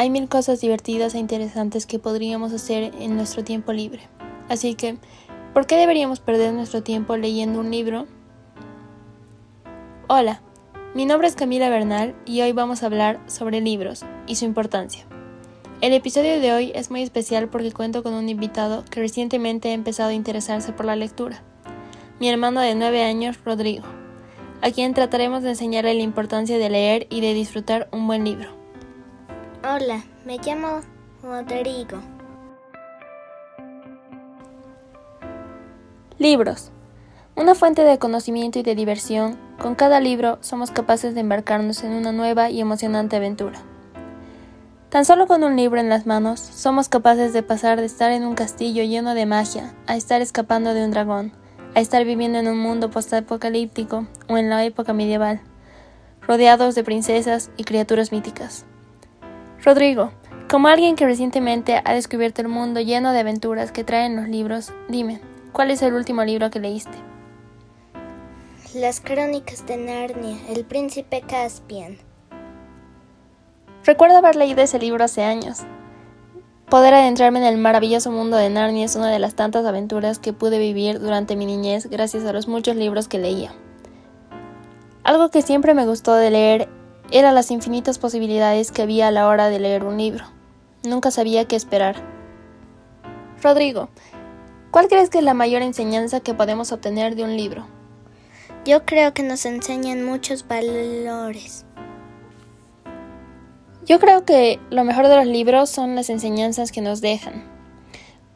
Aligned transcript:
hay 0.00 0.08
mil 0.08 0.30
cosas 0.30 0.62
divertidas 0.62 1.14
e 1.14 1.18
interesantes 1.18 1.84
que 1.84 1.98
podríamos 1.98 2.54
hacer 2.54 2.94
en 2.98 3.16
nuestro 3.16 3.44
tiempo 3.44 3.74
libre. 3.74 4.00
Así 4.48 4.74
que, 4.74 4.96
¿por 5.52 5.66
qué 5.66 5.76
deberíamos 5.76 6.20
perder 6.20 6.54
nuestro 6.54 6.82
tiempo 6.82 7.18
leyendo 7.18 7.60
un 7.60 7.70
libro? 7.70 8.06
Hola, 10.08 10.40
mi 10.94 11.04
nombre 11.04 11.28
es 11.28 11.36
Camila 11.36 11.68
Bernal 11.68 12.14
y 12.24 12.40
hoy 12.40 12.52
vamos 12.52 12.82
a 12.82 12.86
hablar 12.86 13.20
sobre 13.26 13.60
libros 13.60 14.06
y 14.26 14.36
su 14.36 14.46
importancia. 14.46 15.04
El 15.82 15.92
episodio 15.92 16.40
de 16.40 16.54
hoy 16.54 16.72
es 16.74 16.90
muy 16.90 17.02
especial 17.02 17.50
porque 17.50 17.70
cuento 17.70 18.02
con 18.02 18.14
un 18.14 18.30
invitado 18.30 18.86
que 18.90 19.00
recientemente 19.00 19.68
ha 19.68 19.74
empezado 19.74 20.08
a 20.08 20.14
interesarse 20.14 20.72
por 20.72 20.86
la 20.86 20.96
lectura, 20.96 21.42
mi 22.20 22.30
hermano 22.30 22.62
de 22.62 22.74
9 22.74 23.04
años, 23.04 23.38
Rodrigo, 23.44 23.84
a 24.62 24.70
quien 24.70 24.94
trataremos 24.94 25.42
de 25.42 25.50
enseñarle 25.50 25.92
la 25.92 26.00
importancia 26.00 26.56
de 26.56 26.70
leer 26.70 27.06
y 27.10 27.20
de 27.20 27.34
disfrutar 27.34 27.90
un 27.92 28.06
buen 28.06 28.24
libro. 28.24 28.59
Hola, 29.62 30.02
me 30.24 30.38
llamo 30.38 30.80
Rodrigo. 31.22 31.98
Libros. 36.16 36.70
Una 37.36 37.54
fuente 37.54 37.82
de 37.82 37.98
conocimiento 37.98 38.58
y 38.58 38.62
de 38.62 38.74
diversión, 38.74 39.36
con 39.60 39.74
cada 39.74 40.00
libro 40.00 40.38
somos 40.40 40.70
capaces 40.70 41.14
de 41.14 41.20
embarcarnos 41.20 41.84
en 41.84 41.92
una 41.92 42.10
nueva 42.10 42.48
y 42.48 42.62
emocionante 42.62 43.16
aventura. 43.16 43.60
Tan 44.88 45.04
solo 45.04 45.26
con 45.26 45.44
un 45.44 45.56
libro 45.56 45.78
en 45.78 45.90
las 45.90 46.06
manos, 46.06 46.40
somos 46.40 46.88
capaces 46.88 47.34
de 47.34 47.42
pasar 47.42 47.78
de 47.80 47.86
estar 47.86 48.12
en 48.12 48.24
un 48.24 48.34
castillo 48.34 48.82
lleno 48.84 49.12
de 49.12 49.26
magia 49.26 49.74
a 49.86 49.94
estar 49.94 50.22
escapando 50.22 50.72
de 50.72 50.86
un 50.86 50.90
dragón, 50.90 51.32
a 51.74 51.80
estar 51.80 52.06
viviendo 52.06 52.38
en 52.38 52.48
un 52.48 52.58
mundo 52.58 52.90
postapocalíptico 52.90 54.06
o 54.26 54.38
en 54.38 54.48
la 54.48 54.64
época 54.64 54.94
medieval, 54.94 55.42
rodeados 56.22 56.74
de 56.74 56.82
princesas 56.82 57.50
y 57.58 57.64
criaturas 57.64 58.10
míticas. 58.10 58.64
Rodrigo, 59.62 60.10
como 60.48 60.68
alguien 60.68 60.96
que 60.96 61.04
recientemente 61.04 61.82
ha 61.84 61.92
descubierto 61.92 62.40
el 62.40 62.48
mundo 62.48 62.80
lleno 62.80 63.12
de 63.12 63.20
aventuras 63.20 63.72
que 63.72 63.84
traen 63.84 64.16
los 64.16 64.26
libros, 64.26 64.72
dime, 64.88 65.20
¿cuál 65.52 65.70
es 65.70 65.82
el 65.82 65.92
último 65.92 66.24
libro 66.24 66.50
que 66.50 66.60
leíste? 66.60 66.96
Las 68.74 69.00
crónicas 69.00 69.66
de 69.66 69.76
Narnia, 69.76 70.38
el 70.48 70.64
príncipe 70.64 71.20
Caspian. 71.20 71.98
Recuerdo 73.84 74.16
haber 74.16 74.36
leído 74.36 74.62
ese 74.62 74.78
libro 74.78 75.04
hace 75.04 75.24
años. 75.24 75.58
Poder 76.70 76.94
adentrarme 76.94 77.40
en 77.40 77.46
el 77.46 77.58
maravilloso 77.58 78.10
mundo 78.10 78.38
de 78.38 78.48
Narnia 78.48 78.86
es 78.86 78.96
una 78.96 79.10
de 79.10 79.18
las 79.18 79.34
tantas 79.34 79.66
aventuras 79.66 80.18
que 80.18 80.32
pude 80.32 80.58
vivir 80.58 81.00
durante 81.00 81.36
mi 81.36 81.44
niñez 81.44 81.86
gracias 81.86 82.24
a 82.24 82.32
los 82.32 82.48
muchos 82.48 82.76
libros 82.76 83.08
que 83.08 83.18
leía. 83.18 83.52
Algo 85.02 85.30
que 85.30 85.42
siempre 85.42 85.74
me 85.74 85.84
gustó 85.84 86.14
de 86.14 86.30
leer 86.30 86.68
era 87.10 87.32
las 87.32 87.50
infinitas 87.50 87.98
posibilidades 87.98 88.70
que 88.70 88.82
había 88.82 89.08
a 89.08 89.10
la 89.10 89.26
hora 89.26 89.48
de 89.48 89.58
leer 89.58 89.84
un 89.84 89.98
libro. 89.98 90.24
Nunca 90.84 91.10
sabía 91.10 91.46
qué 91.46 91.56
esperar. 91.56 91.96
Rodrigo, 93.42 93.88
¿cuál 94.70 94.88
crees 94.88 95.10
que 95.10 95.18
es 95.18 95.24
la 95.24 95.34
mayor 95.34 95.62
enseñanza 95.62 96.20
que 96.20 96.34
podemos 96.34 96.72
obtener 96.72 97.16
de 97.16 97.24
un 97.24 97.36
libro? 97.36 97.66
Yo 98.64 98.84
creo 98.84 99.14
que 99.14 99.22
nos 99.22 99.44
enseñan 99.46 100.04
muchos 100.04 100.46
valores. 100.46 101.64
Yo 103.86 103.98
creo 103.98 104.24
que 104.24 104.60
lo 104.70 104.84
mejor 104.84 105.08
de 105.08 105.16
los 105.16 105.26
libros 105.26 105.70
son 105.70 105.96
las 105.96 106.10
enseñanzas 106.10 106.70
que 106.70 106.80
nos 106.80 107.00
dejan. 107.00 107.44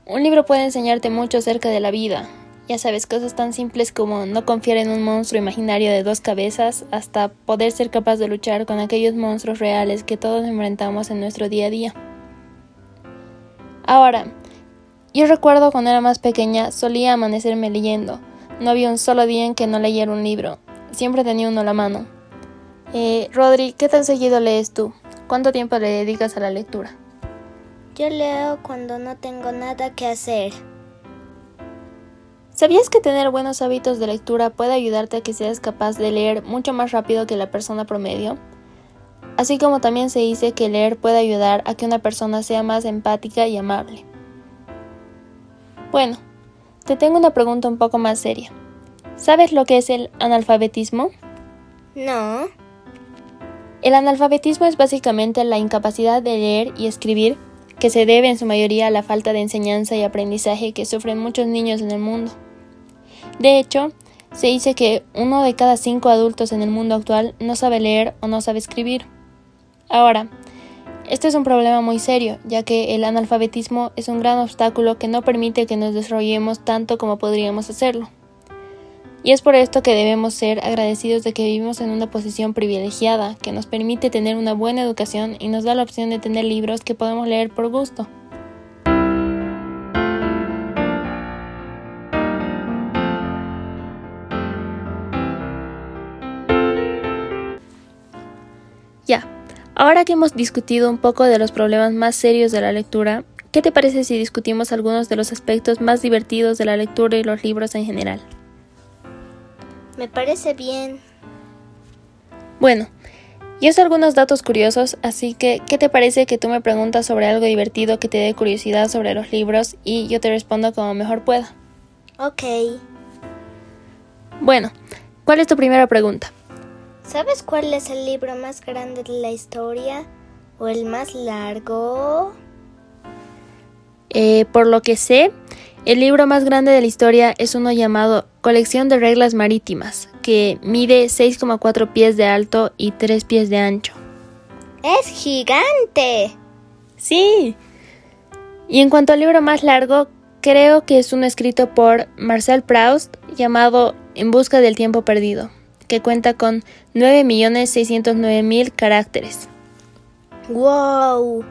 Un 0.07 0.23
libro 0.23 0.45
puede 0.45 0.65
enseñarte 0.65 1.11
mucho 1.11 1.39
acerca 1.39 1.69
de 1.69 1.81
la 1.81 1.91
vida, 1.91 2.29
ya 2.69 2.79
sabes, 2.79 3.07
cosas 3.07 3.35
tan 3.37 3.53
simples 3.53 3.93
como 3.93 4.25
no 4.25 4.47
confiar 4.47 4.79
en 4.79 4.89
un 4.89 5.03
monstruo 5.03 5.41
imaginario 5.41 5.91
de 5.91 6.03
dos 6.03 6.21
cabezas 6.21 6.87
hasta 6.91 7.29
poder 7.29 7.73
ser 7.73 7.91
capaz 7.91 8.17
de 8.17 8.29
luchar 8.29 8.65
con 8.65 8.79
aquellos 8.79 9.15
monstruos 9.15 9.59
reales 9.59 10.03
que 10.03 10.17
todos 10.17 10.47
enfrentamos 10.47 11.11
en 11.11 11.21
nuestro 11.21 11.49
día 11.49 11.67
a 11.67 11.71
día. 11.71 11.95
Ahora, 13.87 14.33
yo 15.13 15.27
recuerdo 15.27 15.71
cuando 15.73 15.91
era 15.91 16.01
más 16.01 16.19
pequeña 16.19 16.73
solía 16.73 17.13
amanecerme 17.13 17.69
leyendo. 17.69 18.19
No 18.61 18.71
había 18.71 18.91
un 18.91 18.99
solo 18.99 19.27
día 19.27 19.45
en 19.45 19.55
que 19.55 19.67
no 19.67 19.79
leyera 19.79 20.11
un 20.11 20.25
libro. 20.25 20.59
Siempre 20.91 21.23
tenía 21.23 21.49
uno 21.49 21.61
a 21.61 21.65
la 21.65 21.75
mano. 21.75 22.07
Eh, 22.95 23.29
Rodri, 23.33 23.75
¿qué 23.75 23.89
tan 23.89 24.05
seguido 24.05 24.41
lees 24.41 24.73
tú? 24.73 24.95
¿Cuánto 25.27 25.53
tiempo 25.53 25.79
le 25.79 25.89
dedicas 25.89 26.37
a 26.37 26.41
la 26.41 26.51
lectura? 26.51 26.97
Yo 27.95 28.09
leo 28.09 28.59
cuando 28.63 28.99
no 28.99 29.17
tengo 29.17 29.53
nada 29.53 29.95
que 29.95 30.07
hacer. 30.07 30.53
¿Sabías 32.55 32.89
que 32.89 33.01
tener 33.01 33.31
buenos 33.31 33.63
hábitos 33.63 33.99
de 33.99 34.07
lectura 34.07 34.51
puede 34.51 34.73
ayudarte 34.73 35.17
a 35.17 35.21
que 35.23 35.33
seas 35.33 35.59
capaz 35.59 35.99
de 35.99 36.13
leer 36.13 36.45
mucho 36.45 36.73
más 36.73 36.93
rápido 36.93 37.27
que 37.27 37.37
la 37.37 37.51
persona 37.51 37.85
promedio? 37.85 38.39
Así 39.37 39.59
como 39.59 39.81
también 39.81 40.09
se 40.09 40.21
dice 40.21 40.53
que 40.53 40.69
leer 40.69 40.97
puede 40.97 41.19
ayudar 41.19 41.65
a 41.67 41.75
que 41.75 41.85
una 41.85 41.99
persona 41.99 42.45
sea 42.45 42.63
más 42.63 42.85
empática 42.85 43.49
y 43.49 43.57
amable. 43.57 44.05
Bueno, 45.91 46.17
te 46.85 46.95
tengo 46.95 47.19
una 47.19 47.35
pregunta 47.35 47.67
un 47.67 47.77
poco 47.77 47.99
más 47.99 48.21
seria. 48.21 48.53
¿Sabes 49.17 49.53
lo 49.53 49.65
que 49.65 49.79
es 49.79 49.91
el 49.91 50.13
analfabetismo? 50.21 51.11
No. 51.97 52.47
El 53.83 53.95
analfabetismo 53.95 54.67
es 54.67 54.77
básicamente 54.77 55.43
la 55.43 55.59
incapacidad 55.59 56.23
de 56.23 56.39
leer 56.39 56.73
y 56.77 56.87
escribir 56.87 57.37
que 57.81 57.91
se 57.91 58.07
debe 58.07 58.29
en 58.29 58.39
su 58.39 58.47
mayoría 58.47 58.87
a 58.87 58.91
la 58.91 59.03
falta 59.03 59.33
de 59.33 59.41
enseñanza 59.41 59.97
y 59.97 60.05
aprendizaje 60.05 60.73
que 60.73 60.87
sufren 60.87 61.19
muchos 61.19 61.49
niños 61.49 61.81
en 61.81 61.91
el 61.91 61.99
mundo. 61.99 62.31
De 63.39 63.59
hecho, 63.59 63.93
se 64.33 64.49
dice 64.49 64.75
que 64.75 65.03
uno 65.15 65.43
de 65.43 65.55
cada 65.55 65.77
cinco 65.77 66.09
adultos 66.09 66.53
en 66.53 66.63
el 66.63 66.71
mundo 66.71 66.95
actual 66.95 67.35
no 67.41 67.57
sabe 67.57 67.81
leer 67.81 68.15
o 68.21 68.27
no 68.27 68.41
sabe 68.41 68.59
escribir. 68.59 69.07
Ahora, 69.89 70.29
este 71.09 71.29
es 71.29 71.35
un 71.35 71.45
problema 71.45 71.81
muy 71.83 71.99
serio, 71.99 72.39
ya 72.45 72.63
que 72.63 72.95
el 72.95 73.05
analfabetismo 73.05 73.93
es 73.97 74.09
un 74.09 74.21
gran 74.21 74.39
obstáculo 74.39 74.99
que 74.99 75.09
no 75.09 75.23
permite 75.23 75.67
que 75.67 75.77
nos 75.77 75.95
desarrollemos 75.95 76.65
tanto 76.65 76.99
como 76.99 77.19
podríamos 77.19 77.69
hacerlo. 77.69 78.09
Y 79.23 79.33
es 79.33 79.41
por 79.41 79.55
esto 79.55 79.83
que 79.83 79.95
debemos 79.95 80.35
ser 80.35 80.65
agradecidos 80.65 81.23
de 81.23 81.33
que 81.33 81.45
vivimos 81.45 81.81
en 81.81 81.91
una 81.91 82.11
posición 82.11 82.53
privilegiada 82.53 83.37
que 83.37 83.53
nos 83.53 83.67
permite 83.67 84.11
tener 84.11 84.37
una 84.37 84.53
buena 84.53 84.83
educación 84.83 85.37
y 85.39 85.49
nos 85.49 85.65
da 85.65 85.75
la 85.75 85.83
opción 85.83 86.11
de 86.11 86.19
tener 86.19 86.45
libros 86.45 86.83
que 86.83 86.95
podemos 86.95 87.27
leer 87.27 87.51
por 87.51 87.69
gusto. 87.69 88.07
Ya, 99.07 99.27
ahora 99.75 100.05
que 100.05 100.15
hemos 100.15 100.35
discutido 100.35 100.89
un 100.89 100.99
poco 100.99 101.25
de 101.25 101.39
los 101.39 101.53
problemas 101.53 101.93
más 101.93 102.17
serios 102.17 102.53
de 102.53 102.61
la 102.61 102.73
lectura, 102.73 103.25
¿qué 103.51 103.61
te 103.61 103.73
parece 103.73 104.05
si 104.05 104.17
discutimos 104.17 104.73
algunos 104.73 105.09
de 105.09 105.17
los 105.17 105.31
aspectos 105.31 105.81
más 105.81 106.01
divertidos 106.01 106.57
de 106.59 106.65
la 106.65 106.77
lectura 106.77 107.19
y 107.19 107.25
los 107.25 107.45
libros 107.45 107.75
en 107.75 107.85
general? 107.85 108.21
Me 109.99 110.09
parece 110.09 110.55
bien. 110.55 111.01
Bueno, 112.61 112.89
yo 113.61 113.73
sé 113.73 113.83
algunos 113.83 114.15
datos 114.15 114.43
curiosos, 114.43 114.97
así 115.03 115.35
que 115.35 115.61
¿qué 115.67 115.77
te 115.79 115.89
parece 115.89 116.27
que 116.27 116.39
tú 116.39 116.49
me 116.49 116.61
preguntas 116.61 117.07
sobre 117.07 117.27
algo 117.27 117.45
divertido 117.45 117.99
que 117.99 118.09
te 118.09 118.19
dé 118.19 118.35
curiosidad 118.35 118.89
sobre 118.89 119.15
los 119.15 119.31
libros 119.33 119.77
y 119.85 120.09
yo 120.09 120.21
te 120.21 120.31
respondo 120.31 120.73
como 120.73 120.95
mejor 120.95 121.25
pueda? 121.25 121.53
Ok. 122.19 122.43
Bueno, 124.41 124.73
¿cuál 125.25 125.41
es 125.41 125.47
tu 125.47 125.57
primera 125.57 125.87
pregunta? 125.87 126.33
¿Sabes 127.07 127.43
cuál 127.43 127.73
es 127.75 127.91
el 127.91 128.07
libro 128.07 128.35
más 128.35 128.65
grande 128.65 129.03
de 129.03 129.21
la 129.21 129.31
historia? 129.31 130.07
¿O 130.59 130.69
el 130.69 130.85
más 130.85 131.15
largo? 131.15 132.33
Eh, 134.11 134.47
por 134.53 134.67
lo 134.67 134.81
que 134.81 134.97
sé, 134.97 135.31
el 135.85 136.01
libro 136.01 136.27
más 136.27 136.45
grande 136.45 136.73
de 136.73 136.81
la 136.81 136.87
historia 136.87 137.35
es 137.37 137.55
uno 137.55 137.71
llamado 137.73 138.27
Colección 138.41 138.89
de 138.89 138.99
Reglas 138.99 139.35
Marítimas, 139.35 140.09
que 140.23 140.59
mide 140.63 141.05
6,4 141.07 141.93
pies 141.93 142.17
de 142.17 142.25
alto 142.25 142.73
y 142.79 142.93
3 142.93 143.25
pies 143.25 143.51
de 143.51 143.59
ancho. 143.59 143.93
¡Es 144.83 145.07
gigante! 145.07 146.33
Sí. 146.97 147.55
Y 148.67 148.81
en 148.81 148.89
cuanto 148.89 149.13
al 149.13 149.21
libro 149.21 149.43
más 149.43 149.63
largo, 149.63 150.09
creo 150.41 150.87
que 150.87 150.99
es 150.99 151.13
uno 151.13 151.27
escrito 151.27 151.75
por 151.75 152.09
Marcel 152.17 152.63
Proust 152.63 153.17
llamado 153.37 153.95
En 154.15 154.31
busca 154.31 154.61
del 154.61 154.77
tiempo 154.77 155.03
perdido, 155.03 155.51
que 155.87 156.01
cuenta 156.01 156.35
con 156.35 156.65
9.609.000 156.95 158.73
caracteres. 158.75 159.49
¡Wow! 160.49 161.45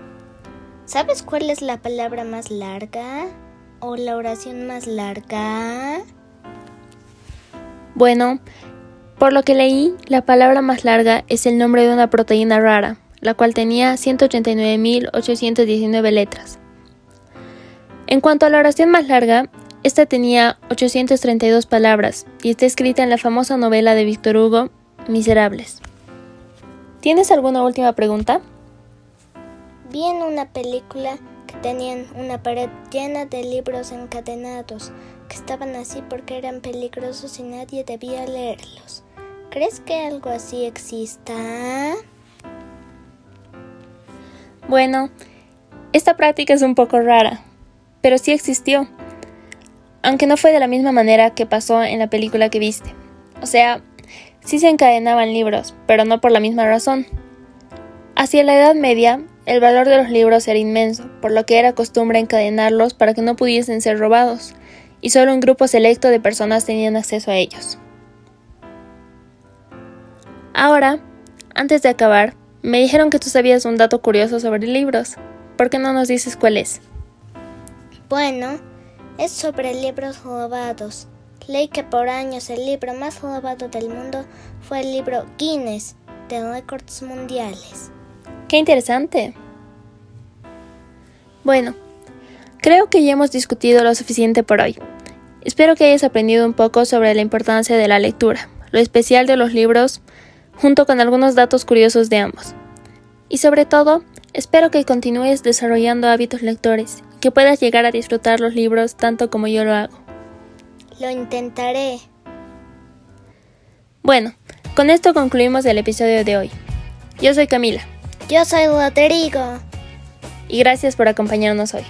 ¿Sabes 0.85 1.24
cuál 1.24 1.50
es 1.50 1.62
la 1.62 1.77
palabra 1.77 2.24
más 2.24 2.51
larga? 2.51 3.25
¿O 3.80 3.95
la 3.95 4.15
oración 4.15 4.68
más 4.68 4.85
larga? 4.85 6.01
Bueno, 7.95 8.39
por 9.18 9.33
lo 9.33 9.44
que 9.44 9.56
leí, 9.56 9.95
la 10.07 10.25
palabra 10.25 10.62
más 10.62 10.83
larga 10.83 11.24
es 11.27 11.45
el 11.45 11.57
nombre 11.57 11.88
de 11.88 11.94
una 11.94 12.09
proteína 12.09 12.59
rara, 12.59 12.97
la 13.21 13.33
cual 13.33 13.53
tenía 13.53 13.94
189.819 13.94 16.12
letras. 16.12 16.59
En 18.07 18.19
cuanto 18.19 18.45
a 18.45 18.50
la 18.50 18.59
oración 18.59 18.91
más 18.91 19.07
larga, 19.07 19.50
esta 19.83 20.06
tenía 20.06 20.57
832 20.69 21.65
palabras 21.65 22.25
y 22.41 22.51
está 22.51 22.65
escrita 22.65 23.03
en 23.03 23.09
la 23.09 23.18
famosa 23.18 23.57
novela 23.57 23.95
de 23.95 24.06
Víctor 24.06 24.38
Hugo, 24.38 24.69
Miserables. 25.09 25.81
¿Tienes 27.01 27.31
alguna 27.31 27.63
última 27.63 27.91
pregunta? 27.91 28.39
Vi 29.91 30.06
en 30.06 30.24
una 30.24 30.50
película 30.50 31.18
que 31.47 31.56
tenían 31.57 32.06
una 32.15 32.41
pared 32.41 32.69
llena 32.91 33.25
de 33.25 33.44
libros 33.44 33.91
encadenados, 33.91 34.94
que 35.27 35.35
estaban 35.35 35.75
así 35.75 36.01
porque 36.09 36.38
eran 36.38 36.62
peligrosos 36.62 37.38
y 37.39 37.44
nadie 37.44 37.83
debía 37.83 38.25
leerlos. 38.25 39.03
¿Crees 39.50 39.81
que 39.81 40.06
algo 40.06 40.30
así 40.30 40.63
exista? 40.63 41.33
Bueno, 44.69 45.09
esta 45.91 46.15
práctica 46.15 46.53
es 46.53 46.62
un 46.62 46.74
poco 46.74 47.01
rara, 47.01 47.44
pero 48.01 48.18
sí 48.18 48.31
existió, 48.31 48.88
aunque 50.04 50.28
no 50.28 50.38
fue 50.38 50.52
de 50.52 50.60
la 50.60 50.68
misma 50.68 50.92
manera 50.92 51.32
que 51.32 51.46
pasó 51.46 51.82
en 51.82 52.00
la 52.00 52.10
película 52.10 52.50
que 52.50 52.60
viste. 52.60 52.94
O 53.42 53.46
sea, 53.46 53.82
sí 54.42 54.60
se 54.60 54.70
encadenaban 54.70 55.34
libros, 55.34 55.74
pero 55.88 56.06
no 56.06 56.22
por 56.22 56.32
la 56.32 56.40
misma 56.40 56.68
razón. 56.68 57.08
Hacia 58.16 58.44
la 58.44 58.56
Edad 58.56 58.76
Media, 58.76 59.22
el 59.46 59.60
valor 59.60 59.88
de 59.88 59.98
los 59.98 60.10
libros 60.10 60.48
era 60.48 60.60
inmenso, 60.60 61.10
por 61.22 61.32
lo 61.32 61.46
que 61.46 61.58
era 61.58 61.74
costumbre 61.74 62.20
encadenarlos 62.20 62.94
para 62.94 63.14
que 63.14 63.22
no 63.22 63.36
pudiesen 63.36 63.82
ser 63.82 63.98
robados, 63.98 64.54
y 65.02 65.10
solo 65.10 65.34
un 65.34 65.40
grupo 65.40 65.68
selecto 65.68 66.10
de 66.10 66.20
personas 66.20 66.66
tenían 66.66 66.96
acceso 66.96 67.32
a 67.32 67.36
ellos. 67.36 67.80
Ahora, 70.54 71.00
antes 71.56 71.82
de 71.82 71.90
acabar, 71.90 72.36
me 72.62 72.80
dijeron 72.80 73.10
que 73.10 73.20
tú 73.20 73.30
sabías 73.30 73.66
un 73.66 73.78
dato 73.78 74.02
curioso 74.02 74.40
sobre 74.40 74.68
libros. 74.68 75.16
¿Por 75.58 75.70
qué 75.70 75.80
no 75.80 75.92
nos 75.94 76.08
dices 76.08 76.38
cuál 76.38 76.58
es? 76.58 76.82
Bueno, 78.08 78.60
es 79.18 79.31
sobre 79.31 79.74
libros 79.74 80.24
robados. 80.24 81.07
Leí 81.48 81.68
que 81.68 81.83
por 81.83 82.10
años 82.10 82.50
el 82.50 82.65
libro 82.65 82.94
más 82.94 83.21
robado 83.21 83.68
del 83.68 83.89
mundo 83.89 84.25
fue 84.62 84.81
el 84.81 84.92
libro 84.92 85.25
Guinness 85.38 85.95
de 86.30 86.51
récords 86.51 87.01
mundiales. 87.01 87.92
¡Qué 88.48 88.57
interesante! 88.57 89.33
Bueno, 91.44 91.75
creo 92.62 92.89
que 92.89 93.04
ya 93.04 93.12
hemos 93.12 93.31
discutido 93.31 93.83
lo 93.83 93.94
suficiente 93.94 94.44
por 94.44 94.62
hoy. 94.62 94.77
Espero 95.42 95.75
que 95.75 95.86
hayas 95.86 96.06
aprendido 96.06 96.45
un 96.45 96.54
poco 96.54 96.86
sobre 96.86 97.13
la 97.13 97.21
importancia 97.21 97.75
de 97.75 97.89
la 97.89 98.00
lectura, 98.00 98.48
lo 98.71 98.80
especial 98.80 99.27
de 99.27 99.36
los 99.36 99.54
libros, 99.54 100.01
junto 100.56 100.86
con 100.86 101.01
algunos 101.01 101.36
datos 101.36 101.66
curiosos 101.66 102.09
de 102.09 102.19
ambos. 102.19 102.56
Y 103.27 103.39
sobre 103.39 103.66
todo, 103.66 104.04
espero 104.31 104.71
que 104.71 104.86
continúes 104.86 105.44
desarrollando 105.44 106.07
hábitos 106.07 106.42
lectores 106.42 107.04
que 107.24 107.31
puedas 107.31 107.62
llegar 107.62 107.86
a 107.86 107.92
disfrutar 107.92 108.42
los 108.42 108.54
libros 108.54 108.98
tanto 108.98 109.30
como 109.30 109.48
yo 109.48 109.64
lo 109.64 109.74
hago. 109.74 109.98
Lo 111.00 111.10
intentaré. 111.10 112.02
Bueno, 114.02 114.34
con 114.75 114.90
esto 114.90 115.14
concluimos 115.14 115.64
el 115.66 115.78
episodio 115.78 116.25
de 116.25 116.36
hoy. 116.36 116.52
Yo 117.22 117.34
soy 117.34 117.48
Camila. 117.48 117.81
Yo 118.28 118.44
soy 118.44 118.68
Rodrigo. 118.68 119.40
Y 120.50 120.60
gracias 120.60 120.98
por 120.98 121.08
acompañarnos 121.08 121.74
hoy. 121.74 121.86